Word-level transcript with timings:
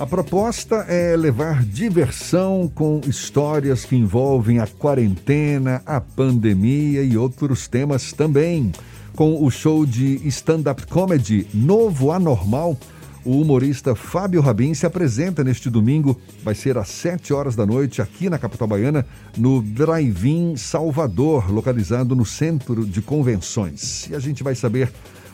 A 0.00 0.06
proposta 0.06 0.76
é 0.88 1.14
levar 1.14 1.62
diversão 1.62 2.72
com 2.74 3.02
histórias 3.06 3.84
que 3.84 3.94
envolvem 3.94 4.58
a 4.58 4.66
quarentena, 4.66 5.82
a 5.84 6.00
pandemia 6.00 7.02
e 7.02 7.18
outros 7.18 7.68
temas 7.68 8.10
também. 8.10 8.72
Com 9.14 9.44
o 9.44 9.50
show 9.50 9.84
de 9.84 10.26
stand-up 10.26 10.86
comedy 10.86 11.46
Novo 11.52 12.12
Anormal, 12.12 12.78
o 13.26 13.42
humorista 13.42 13.94
Fábio 13.94 14.40
Rabin 14.40 14.72
se 14.72 14.86
apresenta 14.86 15.44
neste 15.44 15.68
domingo, 15.68 16.18
vai 16.42 16.54
ser 16.54 16.78
às 16.78 16.88
7 16.88 17.34
horas 17.34 17.54
da 17.54 17.66
noite, 17.66 18.00
aqui 18.00 18.30
na 18.30 18.38
capital 18.38 18.66
baiana, 18.66 19.04
no 19.36 19.60
Drive-In 19.60 20.56
Salvador, 20.56 21.52
localizado 21.52 22.16
no 22.16 22.24
centro 22.24 22.86
de 22.86 23.02
convenções. 23.02 24.08
E 24.08 24.14
a 24.14 24.18
gente 24.18 24.42
vai 24.42 24.54
saber 24.54 24.90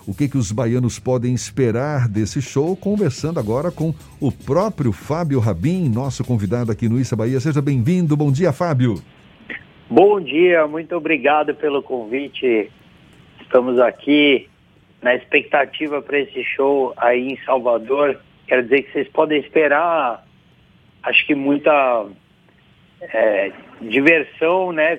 o 0.06 0.14
que, 0.14 0.28
que 0.28 0.38
os 0.38 0.52
baianos 0.52 0.98
podem 0.98 1.34
esperar 1.34 2.08
desse 2.08 2.40
show, 2.40 2.76
conversando 2.76 3.40
agora 3.40 3.72
com 3.72 3.92
o 4.20 4.30
próprio 4.30 4.92
Fábio 4.92 5.40
Rabin, 5.40 5.88
nosso 5.88 6.24
convidado 6.24 6.70
aqui 6.70 6.88
no 6.88 7.00
Issa 7.00 7.16
Bahia. 7.16 7.40
Seja 7.40 7.60
bem-vindo. 7.60 8.16
Bom 8.16 8.30
dia, 8.30 8.52
Fábio. 8.52 9.02
Bom 9.90 10.20
dia, 10.20 10.66
muito 10.66 10.94
obrigado 10.96 11.54
pelo 11.54 11.82
convite. 11.82 12.70
Estamos 13.40 13.78
aqui 13.80 14.48
na 15.02 15.14
expectativa 15.14 16.00
para 16.00 16.20
esse 16.20 16.42
show 16.44 16.92
aí 16.96 17.32
em 17.32 17.38
Salvador. 17.44 18.18
Quero 18.46 18.62
dizer 18.62 18.82
que 18.82 18.92
vocês 18.92 19.08
podem 19.08 19.40
esperar, 19.40 20.24
acho 21.02 21.26
que 21.26 21.34
muita 21.34 22.06
é, 23.00 23.52
diversão, 23.80 24.72
né? 24.72 24.96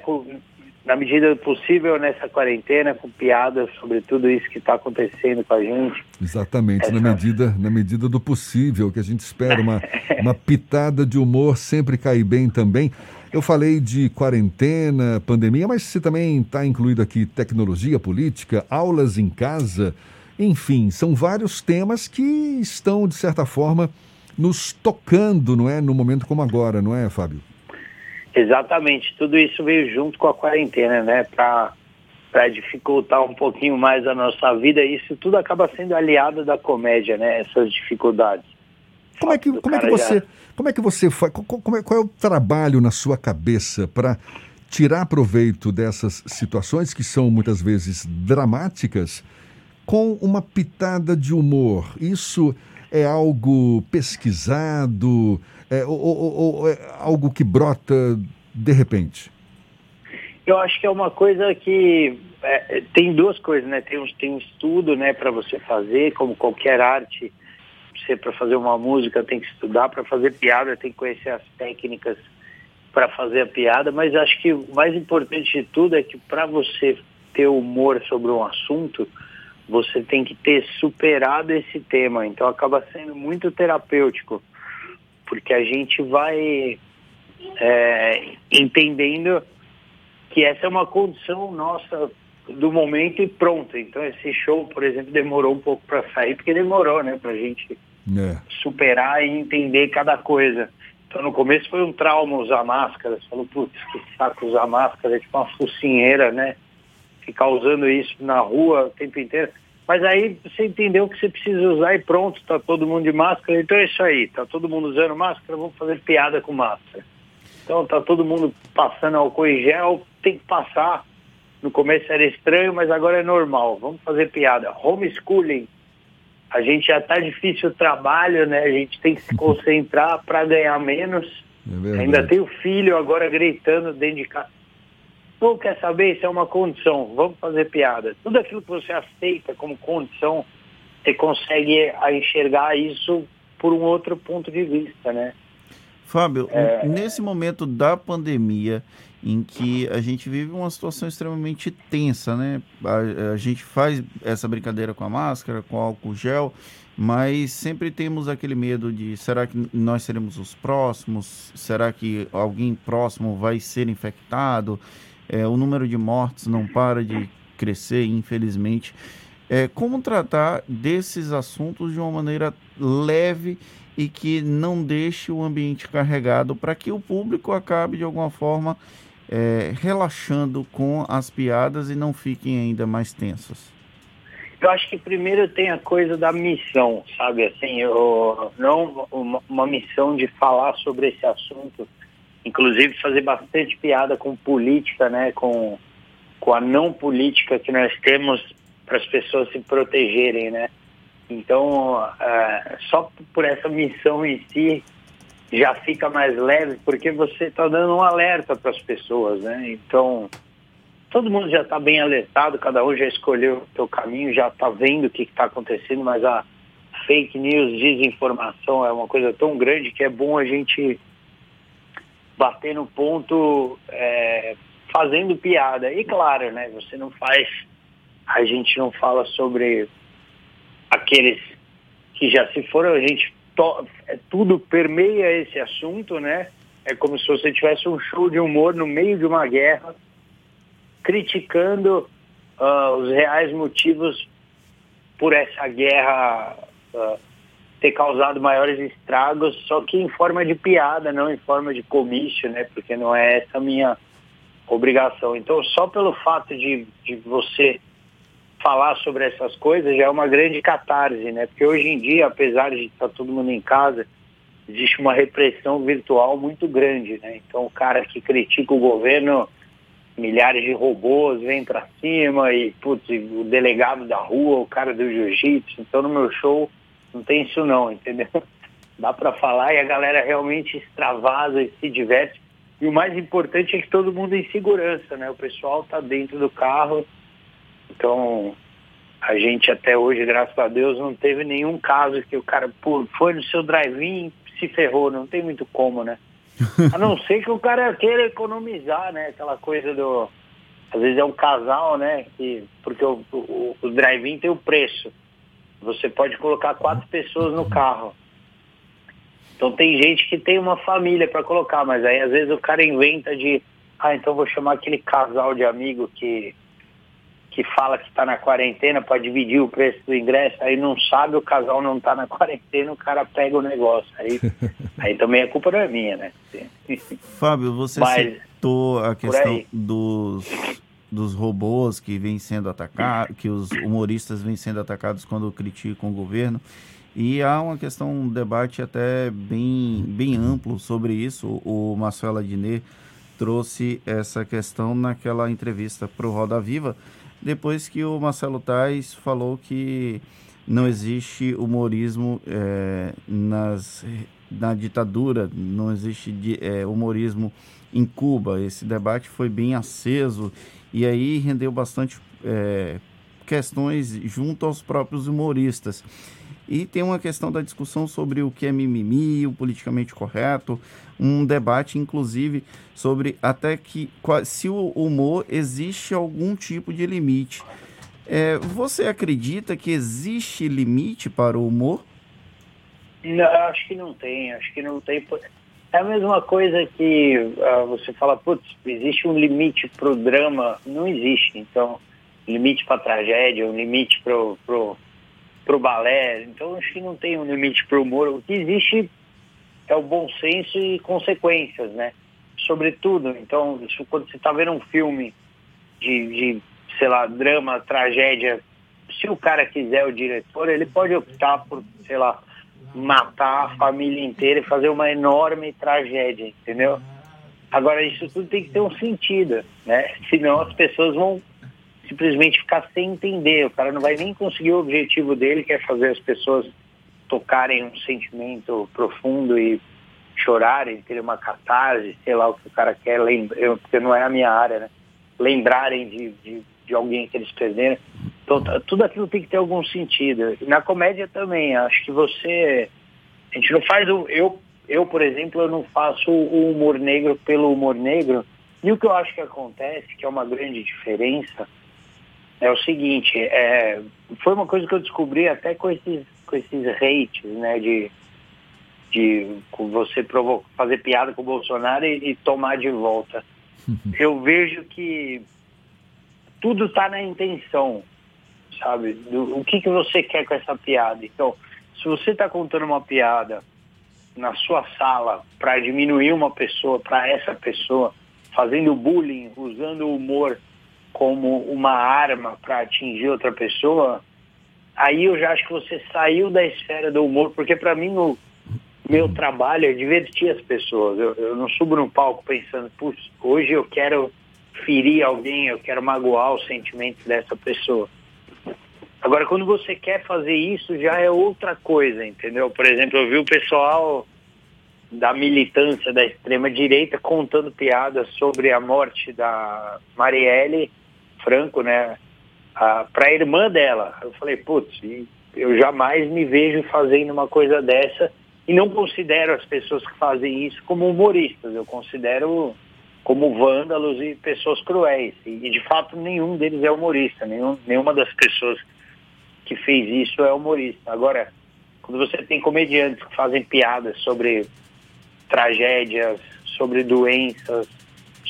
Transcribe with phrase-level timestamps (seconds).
[0.88, 5.54] Na medida do possível nessa quarentena, com piadas sobre tudo isso que está acontecendo com
[5.54, 6.02] a gente.
[6.22, 6.94] Exatamente, Essa...
[6.94, 9.84] na, medida, na medida do possível, que a gente espera, uma,
[10.22, 12.90] uma pitada de humor sempre cai bem também.
[13.34, 19.30] Eu falei de quarentena, pandemia, mas você também está incluído aqui tecnologia, política, aulas em
[19.30, 19.94] casa,
[20.40, 22.22] enfim, são vários temas que
[22.62, 23.90] estão, de certa forma,
[24.38, 25.82] nos tocando, não é?
[25.82, 27.42] No momento como agora, não é, Fábio?
[28.38, 31.24] Exatamente, tudo isso veio junto com a quarentena, né?
[31.24, 37.18] Para dificultar um pouquinho mais a nossa vida, isso tudo acaba sendo aliado da comédia,
[37.18, 37.42] né?
[37.42, 38.46] Essas dificuldades.
[39.20, 40.24] Como é que, como é que você, já...
[40.56, 44.18] como é que você faz, qual, é, qual é o trabalho na sua cabeça para
[44.70, 49.24] tirar proveito dessas situações que são muitas vezes dramáticas
[49.84, 51.96] com uma pitada de humor?
[52.00, 52.56] Isso
[52.92, 55.40] é algo pesquisado?
[55.70, 58.18] É, ou, ou, ou é algo que brota
[58.54, 59.32] de repente?
[60.46, 63.82] Eu acho que é uma coisa que é, tem duas coisas, né?
[63.82, 67.32] Tem um, tem um estudo, né, para você fazer, como qualquer arte.
[67.98, 71.42] Você para fazer uma música tem que estudar, para fazer piada tem que conhecer as
[71.58, 72.18] técnicas
[72.94, 73.92] para fazer a piada.
[73.92, 76.98] Mas acho que o mais importante de tudo é que para você
[77.34, 79.08] ter humor sobre um assunto,
[79.68, 82.26] você tem que ter superado esse tema.
[82.26, 84.42] Então acaba sendo muito terapêutico
[85.28, 86.80] porque a gente vai
[87.58, 89.44] é, entendendo
[90.30, 92.10] que essa é uma condição nossa
[92.48, 93.78] do momento e pronto.
[93.78, 97.36] Então esse show, por exemplo, demorou um pouco para sair, porque demorou, né, para a
[97.36, 97.78] gente
[98.18, 98.38] é.
[98.62, 100.70] superar e entender cada coisa.
[101.08, 105.16] Então no começo foi um trauma usar máscara, você falou, putz, que saco usar máscara,
[105.16, 106.56] é tipo uma focinheira, né?
[107.28, 109.52] Ficar usando isso na rua o tempo inteiro.
[109.86, 113.60] Mas aí você entendeu que você precisa usar e pronto, tá todo mundo de máscara,
[113.60, 117.06] então é isso aí, tá todo mundo usando máscara, vamos fazer piada com máscara.
[117.64, 121.06] Então tá todo mundo passando álcool em gel, tem que passar.
[121.62, 123.78] No começo era estranho, mas agora é normal.
[123.78, 124.72] Vamos fazer piada.
[124.72, 125.68] Homeschooling.
[126.50, 128.60] A gente já tá difícil o trabalho, né?
[128.60, 131.26] A gente tem que se concentrar para ganhar menos.
[131.68, 134.57] É Ainda tem o filho agora gritando dentro de casa.
[135.40, 138.16] Ou quer saber, isso é uma condição, vamos fazer piada.
[138.24, 140.44] Tudo aquilo que você aceita como condição,
[141.04, 143.24] você consegue enxergar isso
[143.60, 145.34] por um outro ponto de vista, né?
[146.06, 146.88] Fábio, é...
[146.88, 148.82] nesse momento da pandemia,
[149.24, 152.62] em que a gente vive uma situação extremamente tensa, né?
[152.84, 156.54] A, a, gente faz essa brincadeira com a máscara, com álcool gel,
[156.96, 161.52] mas sempre temos aquele medo de será que nós seremos os próximos?
[161.54, 164.80] Será que alguém próximo vai ser infectado?
[165.30, 168.94] É, o número de mortes não para de crescer, infelizmente.
[169.50, 173.58] É, como tratar desses assuntos de uma maneira leve
[173.98, 178.78] e que não deixe o ambiente carregado para que o público acabe de alguma forma
[179.30, 183.72] é, relaxando com as piadas e não fiquem ainda mais tensos?
[184.60, 187.46] Eu acho que primeiro tem a coisa da missão, sabe?
[187.46, 191.88] Assim, eu, não uma, uma missão de falar sobre esse assunto
[192.48, 195.78] inclusive fazer bastante piada com política, né, com,
[196.40, 198.42] com a não política que nós temos
[198.86, 200.70] para as pessoas se protegerem, né.
[201.30, 204.84] Então, uh, só por essa missão em si
[205.52, 209.72] já fica mais leve, porque você está dando um alerta para as pessoas, né.
[209.72, 210.30] Então,
[211.10, 214.70] todo mundo já está bem alertado, cada um já escolheu o seu caminho, já está
[214.70, 216.46] vendo o que está acontecendo, mas a
[217.06, 221.00] fake news, desinformação é uma coisa tão grande que é bom a gente
[222.38, 224.56] bater no ponto é,
[224.94, 225.92] fazendo piada.
[225.92, 227.48] E claro, né, você não faz,
[228.28, 229.90] a gente não fala sobre
[230.90, 231.42] aqueles
[232.14, 236.50] que já se foram, a gente to, é, tudo permeia esse assunto, né?
[236.86, 239.94] É como se você tivesse um show de humor no meio de uma guerra,
[241.04, 242.10] criticando
[242.60, 244.28] uh, os reais motivos
[245.18, 246.56] por essa guerra
[246.94, 247.20] uh,
[247.80, 252.50] ter causado maiores estragos, só que em forma de piada, não em forma de comício,
[252.50, 252.66] né?
[252.74, 253.98] Porque não é essa a minha
[254.68, 255.36] obrigação.
[255.36, 257.80] Então, só pelo fato de, de você
[258.62, 261.46] falar sobre essas coisas já é uma grande catarse, né?
[261.46, 264.08] Porque hoje em dia, apesar de estar todo mundo em casa,
[264.68, 267.38] existe uma repressão virtual muito grande, né?
[267.48, 269.48] Então, o cara que critica o governo,
[270.18, 275.08] milhares de robôs vêm para cima e, putz, o delegado da rua, o cara do
[275.08, 275.82] jiu-jitsu.
[275.82, 276.70] Então, no meu show
[277.14, 278.28] não tem isso não, entendeu?
[279.00, 282.42] Dá para falar e a galera realmente extravasa e se diverte.
[282.82, 285.30] E o mais importante é que todo mundo em segurança, né?
[285.30, 287.06] O pessoal tá dentro do carro.
[287.90, 288.56] Então,
[289.22, 293.06] a gente até hoje, graças a Deus, não teve nenhum caso que o cara pô,
[293.18, 295.12] foi no seu drive-in se ferrou.
[295.12, 296.18] Não tem muito como, né?
[296.94, 299.28] A não ser que o cara queira economizar, né?
[299.28, 300.30] Aquela coisa do...
[300.92, 302.26] Às vezes é um casal, né?
[302.38, 305.12] Que, porque o, o, o drive-in tem o preço.
[305.82, 308.16] Você pode colocar quatro pessoas no carro.
[309.56, 312.86] Então tem gente que tem uma família para colocar, mas aí às vezes o cara
[312.86, 313.62] inventa de,
[314.00, 316.54] ah, então vou chamar aquele casal de amigo que
[317.58, 321.36] que fala que está na quarentena para dividir o preço do ingresso, aí não sabe,
[321.36, 324.12] o casal não está na quarentena, o cara pega o negócio.
[324.20, 324.40] Aí,
[325.00, 326.32] aí também a culpa não é minha, né?
[327.40, 330.46] Fábio, você mas, citou a questão dos
[331.12, 336.14] dos robôs que vêm sendo atacados, que os humoristas vêm sendo atacados quando criticam o
[336.14, 336.60] governo.
[337.16, 341.62] E há uma questão, um debate até bem, bem amplo sobre isso.
[341.66, 342.84] O Marcelo Adnet
[343.38, 346.96] trouxe essa questão naquela entrevista para o Roda Viva,
[347.42, 350.22] depois que o Marcelo Tais falou que
[350.68, 354.06] não existe humorismo é, nas,
[354.52, 357.52] na ditadura, não existe é, humorismo
[357.94, 358.60] em Cuba.
[358.60, 360.52] Esse debate foi bem aceso
[360.98, 362.98] e aí rendeu bastante é,
[363.46, 366.04] questões junto aos próprios humoristas.
[366.68, 370.82] E tem uma questão da discussão sobre o que é mimimi, o politicamente correto,
[371.20, 372.64] um debate, inclusive,
[372.96, 374.10] sobre até que
[374.44, 377.62] se o humor existe algum tipo de limite.
[378.26, 382.04] É, você acredita que existe limite para o humor?
[383.24, 385.24] Não, acho que não tem, acho que não tem.
[385.92, 390.80] É a mesma coisa que uh, você fala, putz, existe um limite para o drama,
[390.86, 391.58] não existe.
[391.58, 392.00] Então,
[392.48, 394.34] limite para tragédia, um limite para
[394.66, 394.98] pro,
[395.66, 396.44] pro balé.
[396.44, 398.28] Então, acho que não tem um limite para o humor.
[398.28, 399.10] O que existe
[399.88, 402.12] é o bom senso e consequências, né?
[402.66, 405.34] Sobretudo, então, isso, quando você está vendo um filme
[406.02, 406.62] de, de,
[407.00, 408.60] sei lá, drama, tragédia,
[409.20, 412.42] se o cara quiser, o diretor, ele pode optar por, sei lá,
[412.94, 417.00] matar a família inteira e fazer uma enorme tragédia, entendeu?
[417.72, 420.14] Agora, isso tudo tem que ter um sentido, né?
[420.30, 421.42] Senão as pessoas vão
[422.08, 423.66] simplesmente ficar sem entender.
[423.66, 426.66] O cara não vai nem conseguir o objetivo dele, que é fazer as pessoas
[427.28, 429.82] tocarem um sentimento profundo e
[430.36, 434.24] chorarem, terem uma catarse, sei lá o que o cara quer, lembrar, porque não é
[434.24, 434.90] a minha área, né?
[435.38, 437.98] Lembrarem de, de, de alguém que eles perderam.
[438.48, 440.58] Então, tudo aquilo tem que ter algum sentido.
[440.62, 442.90] Na comédia também, acho que você.
[443.52, 444.26] A gente não faz o.
[444.30, 444.58] Eu,
[444.88, 448.46] eu, por exemplo, eu não faço o humor negro pelo humor negro.
[448.82, 451.68] E o que eu acho que acontece, que é uma grande diferença,
[452.62, 454.02] é o seguinte: é,
[454.42, 457.80] foi uma coisa que eu descobri até com esses, com esses hates, né?
[457.80, 458.10] De,
[459.12, 463.44] de você provocar, fazer piada com o Bolsonaro e, e tomar de volta.
[464.18, 465.42] Eu vejo que
[466.62, 468.04] tudo está na intenção
[468.78, 469.14] sabe?
[469.14, 471.26] Do, o que, que você quer com essa piada.
[471.26, 471.56] Então,
[472.02, 473.64] se você está contando uma piada
[474.36, 478.14] na sua sala para diminuir uma pessoa, para essa pessoa,
[478.56, 480.60] fazendo bullying, usando o humor
[481.12, 484.24] como uma arma para atingir outra pessoa,
[484.96, 488.38] aí eu já acho que você saiu da esfera do humor, porque para mim o
[489.10, 491.18] meu trabalho é divertir as pessoas.
[491.18, 492.92] Eu, eu não subo no palco pensando,
[493.42, 494.32] hoje eu quero
[494.86, 498.08] ferir alguém, eu quero magoar os sentimentos dessa pessoa.
[499.28, 502.70] Agora, quando você quer fazer isso, já é outra coisa, entendeu?
[502.70, 504.26] Por exemplo, eu vi o pessoal
[505.12, 510.90] da militância da extrema-direita contando piadas sobre a morte da Marielle
[511.44, 512.18] Franco, né?
[512.74, 514.18] Para a irmã dela.
[514.22, 514.98] Eu falei, putz,
[515.54, 518.32] eu jamais me vejo fazendo uma coisa dessa
[518.66, 521.76] e não considero as pessoas que fazem isso como humoristas.
[521.76, 522.74] Eu considero
[523.26, 525.34] como vândalos e pessoas cruéis.
[525.46, 527.46] E, de fato, nenhum deles é humorista.
[527.46, 528.80] Nenhum, nenhuma das pessoas
[529.68, 531.12] que fez isso é humorista.
[531.12, 531.52] Agora,
[532.02, 534.66] quando você tem comediantes que fazem piadas sobre
[535.50, 536.40] tragédias,
[536.78, 537.88] sobre doenças,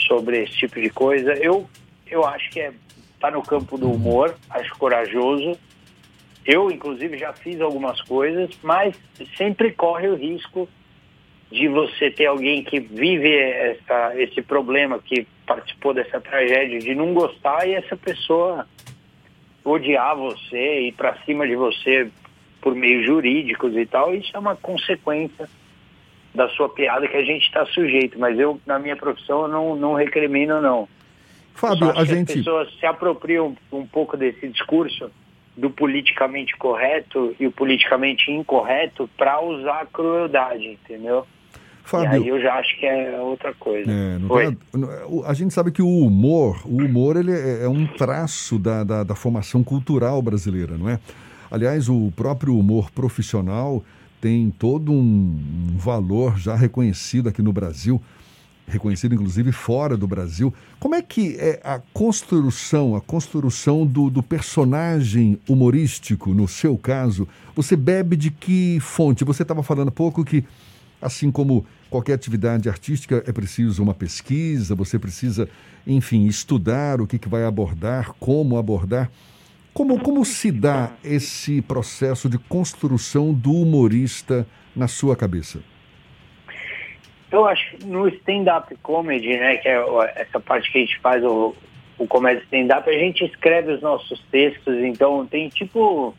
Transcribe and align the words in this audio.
sobre 0.08 0.44
esse 0.44 0.54
tipo 0.54 0.80
de 0.80 0.90
coisa, 0.90 1.34
eu, 1.34 1.68
eu 2.10 2.26
acho 2.26 2.50
que 2.52 2.60
é 2.60 2.72
tá 3.20 3.32
no 3.32 3.42
campo 3.42 3.78
do 3.80 3.92
humor, 3.92 4.36
acho 4.50 4.78
corajoso. 4.78 5.58
Eu, 6.46 6.70
inclusive, 6.70 7.18
já 7.18 7.34
fiz 7.34 7.60
algumas 7.60 8.00
coisas, 8.02 8.52
mas 8.62 8.96
sempre 9.36 9.72
corre 9.72 10.08
o 10.08 10.16
risco 10.16 10.70
de 11.52 11.68
você 11.68 12.12
ter 12.12 12.28
alguém 12.28 12.64
que 12.64 12.80
vive 12.80 13.36
essa, 13.36 14.14
esse 14.22 14.42
problema, 14.42 15.00
que 15.00 15.28
participou 15.46 15.94
dessa 15.94 16.22
tragédia, 16.22 16.80
de 16.80 16.94
não 16.94 17.14
gostar 17.14 17.68
e 17.68 17.74
essa 17.74 17.98
pessoa 17.98 18.68
odiar 19.70 20.16
você, 20.16 20.88
ir 20.88 20.94
para 20.94 21.18
cima 21.26 21.48
de 21.48 21.56
você 21.56 22.10
por 22.62 22.74
meios 22.74 23.06
jurídicos 23.06 23.76
e 23.76 23.86
tal, 23.86 24.14
isso 24.14 24.32
é 24.34 24.40
uma 24.40 24.56
consequência 24.56 25.50
da 26.34 26.48
sua 26.50 26.70
piada 26.70 27.08
que 27.08 27.18
a 27.18 27.24
gente 27.24 27.46
está 27.46 27.66
sujeito. 27.68 28.20
Mas 28.20 28.40
eu, 28.40 28.60
na 28.66 28.80
minha 28.80 28.96
profissão, 28.96 29.44
eu 29.44 29.48
não, 29.48 29.76
não 29.76 29.94
recrimino, 29.94 30.62
não. 30.62 30.88
Fábio, 31.54 31.90
a 31.98 32.06
gente. 32.06 32.32
As 32.32 32.38
pessoas 32.38 32.74
se 32.80 32.86
apropriam 32.86 33.56
um 33.72 33.86
pouco 33.86 34.16
desse 34.16 34.48
discurso 34.48 35.12
do 35.56 35.72
politicamente 35.72 36.56
correto 36.56 37.36
e 37.40 37.48
o 37.48 37.52
politicamente 37.52 38.32
incorreto 38.32 39.10
para 39.18 39.42
usar 39.42 39.82
a 39.82 39.86
crueldade, 39.88 40.68
entendeu? 40.68 41.26
Fábio, 41.88 42.20
e 42.20 42.24
aí 42.24 42.28
eu 42.28 42.42
já 42.42 42.56
acho 42.56 42.78
que 42.78 42.86
é 42.86 43.18
outra 43.18 43.54
coisa. 43.54 43.90
É, 43.90 44.18
a 45.26 45.34
gente 45.34 45.54
sabe 45.54 45.72
que 45.72 45.82
o 45.82 45.88
humor, 45.88 46.62
o 46.66 46.84
humor 46.84 47.16
ele 47.16 47.32
é, 47.32 47.64
é 47.64 47.70
um 47.70 47.88
traço 47.88 48.60
da, 48.60 48.84
da, 48.84 49.04
da, 49.04 49.16
formação 49.16 49.64
cultural 49.64 50.22
brasileira, 50.22 50.78
não 50.78 50.90
é? 50.90 51.00
Aliás, 51.50 51.88
o 51.88 52.12
próprio 52.14 52.60
humor 52.60 52.92
profissional 52.92 53.82
tem 54.20 54.50
todo 54.50 54.92
um 54.92 55.40
valor 55.78 56.38
já 56.38 56.56
reconhecido 56.56 57.30
aqui 57.30 57.42
no 57.42 57.54
Brasil, 57.54 58.02
reconhecido 58.68 59.16
inclusive 59.16 59.54
fora 59.54 59.96
do 59.96 60.06
Brasil. 60.06 60.54
Como 60.82 60.94
é 60.94 61.02
que 61.02 61.38
é 61.40 61.62
a 61.64 61.80
construção, 61.94 62.98
a 62.98 63.02
construção 63.02 63.86
do, 63.86 64.10
do 64.10 64.22
personagem 64.22 65.40
humorístico, 65.48 66.34
no 66.34 66.50
seu 66.50 66.78
caso? 66.78 67.26
Você 67.56 67.78
bebe 67.78 68.18
de 68.18 68.30
que 68.30 68.78
fonte? 68.82 69.24
Você 69.24 69.44
estava 69.44 69.64
falando 69.64 69.88
há 69.88 69.92
pouco 69.92 70.26
que 70.26 70.44
Assim 71.02 71.32
como 71.32 71.66
qualquer 71.90 72.14
atividade 72.14 72.68
artística, 72.68 73.24
é 73.28 73.32
preciso 73.32 73.84
uma 73.84 73.94
pesquisa, 73.94 74.76
você 74.76 74.98
precisa, 74.98 75.48
enfim, 75.86 76.26
estudar 76.26 77.00
o 77.00 77.08
que, 77.08 77.20
que 77.20 77.30
vai 77.30 77.44
abordar, 77.44 78.14
como 78.20 78.58
abordar. 78.58 79.10
Como, 79.74 80.00
como 80.00 80.26
se 80.26 80.52
dá 80.52 80.92
esse 81.04 81.62
processo 81.62 82.28
de 82.28 82.40
construção 82.40 83.32
do 83.32 83.52
humorista 83.52 84.48
na 84.76 84.88
sua 84.88 85.16
cabeça? 85.16 85.60
Eu 87.32 87.46
acho 87.46 87.78
que 87.78 87.86
no 87.86 88.08
stand-up 88.08 88.76
comedy, 88.82 89.38
né, 89.38 89.58
que 89.58 89.68
é 89.68 89.78
essa 90.16 90.40
parte 90.40 90.72
que 90.72 90.80
a 90.80 90.82
gente 90.82 91.00
faz 91.00 91.24
o, 91.24 91.54
o 91.98 92.08
comédia 92.08 92.42
stand-up, 92.46 92.90
a 92.90 92.94
gente 92.94 93.24
escreve 93.26 93.74
os 93.74 93.82
nossos 93.82 94.20
textos, 94.32 94.76
então 94.78 95.28
tem 95.28 95.50
tipo 95.50 96.16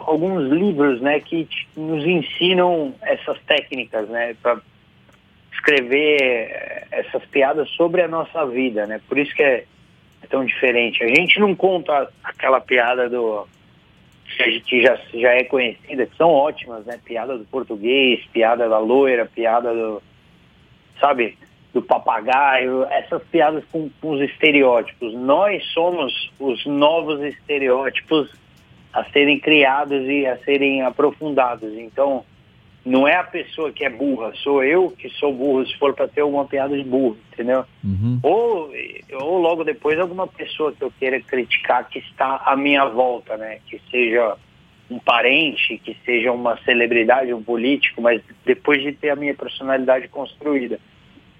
alguns 0.00 0.50
livros, 0.50 1.00
né, 1.00 1.20
que 1.20 1.48
nos 1.76 2.04
ensinam 2.04 2.94
essas 3.02 3.38
técnicas, 3.42 4.08
né, 4.08 4.34
para 4.42 4.60
escrever 5.52 6.20
eh, 6.20 6.86
essas 6.90 7.24
piadas 7.26 7.68
sobre 7.70 8.02
a 8.02 8.08
nossa 8.08 8.46
vida, 8.46 8.86
né? 8.86 9.00
Por 9.08 9.18
isso 9.18 9.34
que 9.34 9.42
é, 9.42 9.64
é 10.22 10.26
tão 10.28 10.44
diferente. 10.44 11.02
A 11.02 11.08
gente 11.08 11.40
não 11.40 11.54
conta 11.54 12.08
aquela 12.22 12.60
piada 12.60 13.08
do 13.08 13.46
que 14.36 14.42
a 14.42 14.50
gente 14.50 14.82
já, 14.82 14.98
já 15.14 15.32
é 15.32 15.44
conhecida, 15.44 16.06
que 16.06 16.16
são 16.16 16.30
ótimas, 16.30 16.84
né? 16.84 17.00
Piada 17.04 17.38
do 17.38 17.44
português, 17.44 18.24
piada 18.32 18.68
da 18.68 18.78
loira, 18.78 19.26
piada 19.26 19.72
do, 19.72 20.02
sabe, 21.00 21.38
do 21.72 21.82
papagaio, 21.82 22.84
essas 22.84 23.22
piadas 23.24 23.64
com, 23.72 23.90
com 24.00 24.10
os 24.10 24.20
estereótipos. 24.20 25.14
Nós 25.14 25.64
somos 25.72 26.30
os 26.38 26.64
novos 26.66 27.22
estereótipos 27.22 28.30
a 28.96 29.04
serem 29.12 29.38
criados 29.38 30.08
e 30.08 30.26
a 30.26 30.38
serem 30.38 30.80
aprofundados. 30.80 31.70
Então, 31.74 32.24
não 32.82 33.06
é 33.06 33.14
a 33.14 33.24
pessoa 33.24 33.70
que 33.70 33.84
é 33.84 33.90
burra, 33.90 34.32
sou 34.36 34.64
eu 34.64 34.90
que 34.90 35.10
sou 35.10 35.34
burro, 35.34 35.66
se 35.66 35.76
for 35.76 35.92
para 35.92 36.08
ter 36.08 36.22
alguma 36.22 36.46
piada 36.46 36.74
de 36.74 36.82
burro, 36.82 37.18
entendeu? 37.30 37.64
Uhum. 37.84 38.18
Ou, 38.22 38.70
ou 39.20 39.38
logo 39.38 39.64
depois 39.64 40.00
alguma 40.00 40.26
pessoa 40.26 40.72
que 40.72 40.82
eu 40.82 40.90
queira 40.98 41.20
criticar 41.20 41.86
que 41.90 41.98
está 41.98 42.40
à 42.46 42.56
minha 42.56 42.86
volta, 42.86 43.36
né? 43.36 43.58
Que 43.66 43.78
seja 43.90 44.34
um 44.90 44.98
parente, 44.98 45.76
que 45.78 45.94
seja 46.06 46.32
uma 46.32 46.56
celebridade, 46.62 47.34
um 47.34 47.42
político, 47.42 48.00
mas 48.00 48.22
depois 48.46 48.80
de 48.82 48.92
ter 48.92 49.10
a 49.10 49.16
minha 49.16 49.34
personalidade 49.34 50.08
construída. 50.08 50.80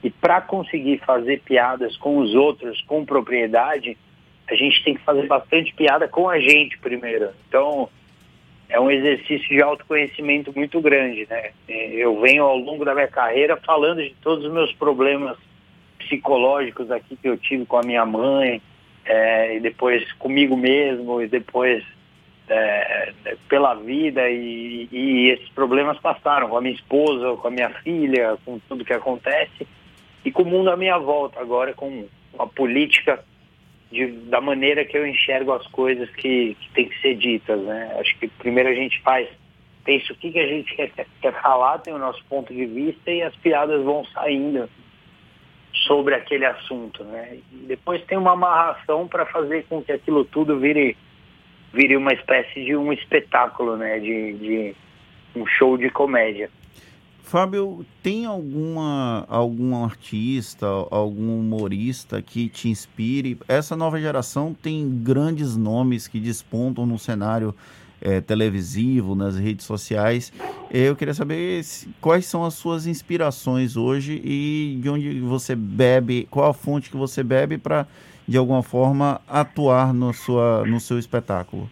E 0.05 0.11
para 0.11 0.43
conseguir 0.43 0.99
fazer 1.07 1.41
piadas 1.41 1.97
com 1.97 2.19
os 2.19 2.35
outros 2.35 2.83
com 2.83 3.03
propriedade, 3.07 3.97
a 4.49 4.55
gente 4.55 4.83
tem 4.85 4.95
que 4.95 5.03
fazer 5.03 5.26
bastante 5.26 5.75
piada 5.75 6.07
com 6.09 6.29
a 6.29 6.38
gente 6.38 6.79
primeiro. 6.79 7.31
Então, 7.49 7.88
é 8.69 8.81
um 8.81 8.91
exercício 8.91 9.49
de 9.49 9.62
autoconhecimento 9.62 10.53
muito 10.55 10.81
grande, 10.81 11.26
né? 11.29 11.50
Eu 11.69 12.21
venho 12.21 12.45
ao 12.45 12.57
longo 12.57 12.85
da 12.85 12.95
minha 12.95 13.09
carreira 13.09 13.57
falando 13.57 14.03
de 14.03 14.15
todos 14.23 14.45
os 14.45 14.53
meus 14.53 14.73
problemas 14.73 15.37
psicológicos 15.99 16.91
aqui 16.91 17.17
que 17.17 17.29
eu 17.29 17.37
tive 17.37 17.65
com 17.67 17.79
a 17.79 17.83
minha 17.83 18.05
mãe, 18.05 18.61
é, 19.05 19.57
e 19.57 19.61
depois 19.61 20.11
comigo 20.15 20.57
mesmo, 20.57 21.23
e 21.23 21.29
depois 21.29 21.85
é, 22.49 23.12
pela 23.49 23.75
vida, 23.75 24.29
e, 24.29 24.88
e 24.91 25.31
esses 25.31 25.49
problemas 25.50 25.99
passaram 25.99 26.49
com 26.49 26.57
a 26.57 26.61
minha 26.61 26.75
esposa, 26.75 27.37
com 27.37 27.49
a 27.49 27.50
minha 27.50 27.71
filha, 27.71 28.37
com 28.45 28.59
tudo 28.69 28.85
que 28.85 28.93
acontece, 28.93 29.67
e 30.25 30.31
com 30.31 30.43
o 30.43 30.47
mundo 30.47 30.71
à 30.71 30.76
minha 30.76 30.99
volta 30.99 31.41
agora, 31.41 31.73
com 31.73 32.07
a 32.38 32.47
política 32.47 33.25
de, 33.90 34.07
da 34.28 34.40
maneira 34.40 34.85
que 34.85 34.97
eu 34.97 35.07
enxergo 35.07 35.52
as 35.52 35.66
coisas 35.69 36.09
que, 36.11 36.57
que 36.61 36.71
tem 36.73 36.88
que 36.88 37.00
ser 37.00 37.16
ditas, 37.16 37.61
né? 37.61 37.97
Acho 37.99 38.16
que 38.19 38.28
primeiro 38.28 38.69
a 38.69 38.75
gente 38.75 39.00
faz, 39.02 39.28
pensa 39.85 40.12
o 40.12 40.16
que, 40.16 40.33
que 40.33 40.38
a 40.38 40.47
gente 40.47 40.75
quer, 40.75 40.90
quer 41.21 41.40
falar, 41.40 41.78
tem 41.78 41.95
o 41.95 41.99
nosso 41.99 42.25
ponto 42.25 42.52
de 42.52 42.66
vista 42.66 43.11
e 43.11 43.23
as 43.23 43.35
piadas 43.37 43.83
vão 43.85 44.05
saindo 44.07 44.69
sobre 45.87 46.14
aquele 46.14 46.47
assunto, 46.47 47.05
né? 47.05 47.38
E 47.52 47.57
depois 47.66 48.02
tem 48.05 48.19
uma 48.19 48.33
amarração 48.33 49.07
para 49.07 49.26
fazer 49.26 49.64
com 49.69 49.83
que 49.83 49.93
aquilo 49.93 50.25
tudo 50.25 50.59
vire, 50.59 50.97
vire 51.73 51.97
uma 51.97 52.12
espécie 52.12 52.64
de 52.64 52.76
um 52.76 52.93
espetáculo, 52.93 53.76
né? 53.76 53.99
De, 54.00 54.33
de 54.35 54.75
um 55.37 55.47
show 55.47 55.76
de 55.76 55.90
comédia. 55.90 56.50
Fábio, 57.26 57.85
tem 58.04 58.25
alguma 58.25 59.26
algum 59.28 59.85
artista, 59.85 60.64
algum 60.92 61.40
humorista 61.40 62.23
que 62.23 62.49
te 62.49 62.68
inspire? 62.68 63.37
Essa 63.49 63.75
nova 63.75 64.00
geração 64.00 64.54
tem 64.54 64.88
grandes 65.02 65.56
nomes 65.56 66.06
que 66.06 66.21
despontam 66.21 66.87
no 66.87 66.97
cenário 67.00 67.52
é, 68.00 68.21
televisivo, 68.21 69.16
nas 69.16 69.37
redes 69.37 69.66
sociais. 69.66 70.33
Eu 70.71 70.95
queria 70.95 71.14
saber 71.14 71.64
quais 72.00 72.26
são 72.26 72.45
as 72.45 72.54
suas 72.54 72.87
inspirações 72.87 73.76
hoje 73.76 74.23
e 74.25 74.78
de 74.80 74.88
onde 74.88 75.18
você 75.18 75.56
bebe, 75.56 76.28
qual 76.30 76.49
a 76.49 76.54
fonte 76.54 76.90
que 76.90 76.97
você 76.97 77.25
bebe 77.25 77.59
para, 77.59 77.88
de 78.26 78.37
alguma 78.37 78.62
forma, 78.62 79.21
atuar 79.26 79.92
no, 79.92 80.14
sua, 80.14 80.64
no 80.64 80.78
seu 80.78 80.97
espetáculo 80.97 81.68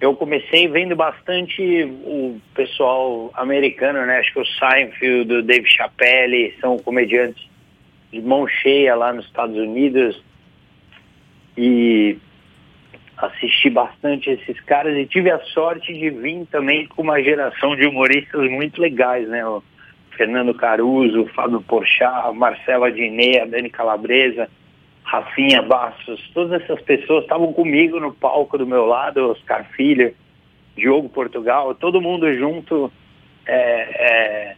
eu 0.00 0.14
comecei 0.14 0.68
vendo 0.68 0.94
bastante 0.94 1.60
o 2.04 2.40
pessoal 2.54 3.30
americano, 3.34 4.06
né? 4.06 4.18
Acho 4.18 4.32
que 4.32 4.40
o 4.40 4.46
Seinfeld, 4.46 5.32
o 5.32 5.42
Dave 5.42 5.68
Chappelle 5.68 6.54
são 6.60 6.78
comediantes 6.78 7.48
de 8.12 8.20
mão 8.20 8.46
cheia 8.46 8.94
lá 8.94 9.12
nos 9.12 9.26
Estados 9.26 9.56
Unidos. 9.56 10.22
E 11.56 12.16
assisti 13.16 13.68
bastante 13.68 14.30
esses 14.30 14.60
caras 14.60 14.96
e 14.96 15.04
tive 15.04 15.28
a 15.30 15.40
sorte 15.40 15.92
de 15.92 16.10
vir 16.10 16.46
também 16.46 16.86
com 16.86 17.02
uma 17.02 17.20
geração 17.20 17.74
de 17.74 17.84
humoristas 17.84 18.48
muito 18.48 18.80
legais, 18.80 19.28
né? 19.28 19.44
O 19.44 19.62
Fernando 20.12 20.54
Caruso, 20.54 21.22
o 21.22 21.28
Fábio 21.28 21.60
Porchat, 21.62 22.32
Marcela 22.34 22.92
Diné, 22.92 23.40
a 23.40 23.46
Dani 23.46 23.68
Calabresa. 23.68 24.48
Rafinha 25.08 25.62
Bastos, 25.62 26.20
todas 26.34 26.60
essas 26.60 26.82
pessoas 26.82 27.22
estavam 27.22 27.50
comigo 27.50 27.98
no 27.98 28.12
palco 28.12 28.58
do 28.58 28.66
meu 28.66 28.84
lado, 28.84 29.30
Oscar 29.30 29.64
Filho, 29.70 30.14
Diogo 30.76 31.08
Portugal, 31.08 31.74
todo 31.74 31.98
mundo 31.98 32.30
junto 32.34 32.92
é, 33.46 33.54
é, 33.56 34.56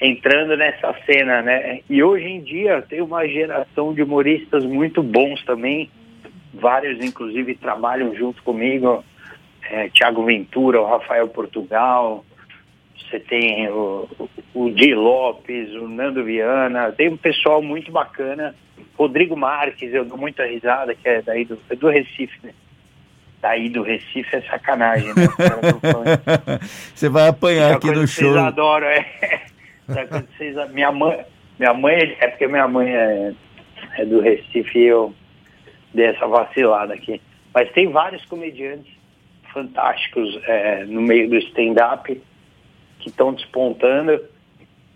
entrando 0.00 0.56
nessa 0.56 0.94
cena, 1.04 1.42
né? 1.42 1.80
E 1.90 2.02
hoje 2.02 2.26
em 2.26 2.40
dia 2.40 2.80
tem 2.80 3.02
uma 3.02 3.28
geração 3.28 3.92
de 3.92 4.02
humoristas 4.02 4.64
muito 4.64 5.02
bons 5.02 5.44
também, 5.44 5.90
vários 6.54 7.04
inclusive 7.04 7.54
trabalham 7.56 8.14
junto 8.14 8.42
comigo, 8.42 9.04
é, 9.70 9.90
Tiago 9.90 10.24
Ventura, 10.24 10.80
o 10.80 10.86
Rafael 10.86 11.28
Portugal, 11.28 12.24
você 12.96 13.20
tem 13.20 13.68
o, 13.68 14.08
o 14.54 14.70
Di 14.70 14.94
Lopes, 14.94 15.74
o 15.74 15.88
Nando 15.88 16.24
Viana, 16.24 16.92
tem 16.92 17.08
um 17.08 17.16
pessoal 17.16 17.62
muito 17.62 17.90
bacana 17.90 18.54
Rodrigo 18.96 19.36
Marques, 19.36 19.92
eu 19.92 20.04
dou 20.04 20.18
muita 20.18 20.44
risada, 20.46 20.94
que 20.94 21.08
é 21.08 21.22
daí 21.22 21.44
do, 21.44 21.58
é 21.68 21.74
do 21.74 21.88
Recife, 21.88 22.38
né? 22.42 22.52
Daí 23.40 23.68
do 23.68 23.82
Recife 23.82 24.36
é 24.36 24.40
sacanagem, 24.42 25.08
né? 25.08 25.26
Você 26.94 27.08
vai 27.08 27.28
apanhar 27.28 27.72
aqui 27.72 27.90
no 27.90 28.06
show. 28.06 28.32
Vocês 28.32 28.36
adoram, 28.36 28.86
é. 28.86 29.06
Vocês, 30.36 30.70
minha 30.70 30.92
mãe, 30.92 31.24
minha 31.58 31.74
mãe, 31.74 32.16
é 32.20 32.28
porque 32.28 32.46
minha 32.46 32.68
mãe 32.68 32.94
é, 32.94 33.32
é 33.98 34.04
do 34.04 34.20
Recife 34.20 34.78
e 34.78 34.84
eu 34.84 35.12
dei 35.92 36.06
essa 36.06 36.26
vacilada 36.26 36.94
aqui. 36.94 37.20
Mas 37.52 37.70
tem 37.72 37.90
vários 37.90 38.24
comediantes 38.26 38.92
fantásticos 39.52 40.40
é, 40.44 40.84
no 40.84 41.02
meio 41.02 41.28
do 41.28 41.36
stand-up 41.36 42.22
que 43.02 43.10
estão 43.10 43.32
despontando 43.32 44.20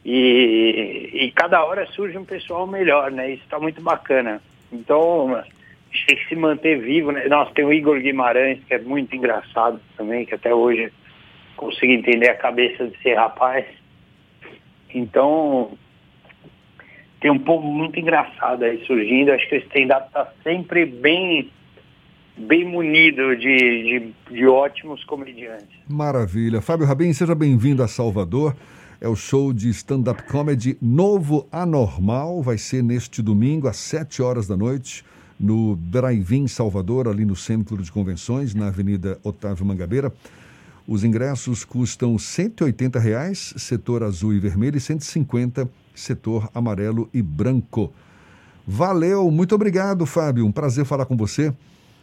e, 0.04 1.10
e, 1.12 1.32
cada 1.32 1.64
hora 1.64 1.84
surge 1.86 2.16
um 2.16 2.24
pessoal 2.24 2.64
melhor, 2.64 3.10
né? 3.10 3.32
Isso 3.32 3.42
está 3.42 3.58
muito 3.58 3.82
bacana. 3.82 4.40
Então, 4.72 5.42
tem 6.06 6.16
que 6.16 6.28
se 6.28 6.36
manter 6.36 6.80
vivo, 6.80 7.10
né? 7.10 7.26
Nossa, 7.26 7.52
tem 7.52 7.64
o 7.64 7.72
Igor 7.72 8.00
Guimarães, 8.00 8.62
que 8.64 8.74
é 8.74 8.78
muito 8.78 9.16
engraçado 9.16 9.80
também, 9.96 10.24
que 10.24 10.34
até 10.34 10.54
hoje 10.54 10.92
consigo 11.56 11.92
entender 11.92 12.28
a 12.28 12.36
cabeça 12.36 12.86
desse 12.86 13.14
rapaz. 13.14 13.66
Então, 14.94 15.76
tem 17.20 17.30
um 17.30 17.38
povo 17.40 17.66
muito 17.66 17.98
engraçado 17.98 18.62
aí 18.62 18.84
surgindo. 18.86 19.32
Acho 19.32 19.48
que 19.48 19.56
o 19.56 19.58
stand-up 19.58 20.06
está 20.06 20.32
sempre 20.44 20.86
bem 20.86 21.50
bem 22.36 22.64
munido 22.64 23.36
de, 23.36 23.56
de, 23.56 24.14
de, 24.30 24.46
ótimos 24.46 25.02
comediantes. 25.04 25.68
Maravilha. 25.88 26.60
Fábio 26.60 26.86
Rabin, 26.86 27.12
seja 27.12 27.34
bem-vindo 27.34 27.82
a 27.82 27.88
Salvador. 27.88 28.54
É 29.00 29.08
o 29.08 29.16
show 29.16 29.52
de 29.52 29.68
stand-up 29.70 30.22
comedy 30.24 30.76
Novo 30.80 31.46
Anormal. 31.52 32.42
Vai 32.42 32.58
ser 32.58 32.82
neste 32.82 33.22
domingo, 33.22 33.68
às 33.68 33.76
7 33.76 34.22
horas 34.22 34.46
da 34.46 34.56
noite, 34.56 35.04
no 35.38 35.76
Drive-In 35.76 36.46
Salvador, 36.46 37.08
ali 37.08 37.24
no 37.24 37.36
Centro 37.36 37.82
de 37.82 37.92
Convenções, 37.92 38.54
na 38.54 38.68
Avenida 38.68 39.18
Otávio 39.22 39.64
Mangabeira. 39.66 40.12
Os 40.88 41.04
ingressos 41.04 41.64
custam 41.64 42.18
180 42.18 42.98
reais, 42.98 43.54
setor 43.56 44.02
azul 44.02 44.32
e 44.32 44.38
vermelho, 44.38 44.76
e 44.76 44.80
150 44.80 45.68
setor 45.96 46.48
amarelo 46.54 47.08
e 47.12 47.22
branco. 47.22 47.92
Valeu, 48.66 49.30
muito 49.30 49.54
obrigado, 49.54 50.04
Fábio. 50.06 50.44
Um 50.44 50.52
prazer 50.52 50.84
falar 50.84 51.06
com 51.06 51.16
você. 51.16 51.52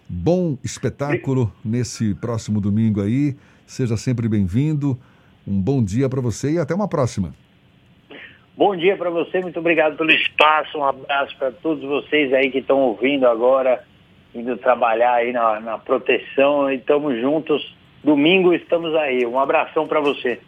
Bom 0.07 0.57
espetáculo 0.63 1.51
nesse 1.63 2.13
próximo 2.15 2.59
domingo 2.59 3.01
aí. 3.01 3.35
Seja 3.65 3.97
sempre 3.97 4.27
bem-vindo. 4.27 4.97
Um 5.47 5.61
bom 5.61 5.83
dia 5.83 6.07
para 6.09 6.21
você 6.21 6.53
e 6.53 6.59
até 6.59 6.73
uma 6.73 6.87
próxima. 6.87 7.33
Bom 8.55 8.75
dia 8.75 8.95
para 8.95 9.09
você, 9.09 9.41
muito 9.41 9.59
obrigado 9.59 9.97
pelo 9.97 10.11
espaço. 10.11 10.77
Um 10.77 10.85
abraço 10.85 11.35
para 11.37 11.51
todos 11.51 11.83
vocês 11.83 12.31
aí 12.33 12.51
que 12.51 12.59
estão 12.59 12.79
ouvindo 12.79 13.27
agora, 13.27 13.83
indo 14.33 14.55
trabalhar 14.57 15.13
aí 15.13 15.31
na, 15.33 15.59
na 15.59 15.77
proteção. 15.77 16.71
E 16.71 16.75
estamos 16.75 17.19
juntos. 17.19 17.75
Domingo 18.03 18.53
estamos 18.53 18.93
aí. 18.95 19.25
Um 19.25 19.39
abração 19.39 19.87
para 19.87 19.99
você. 19.99 20.39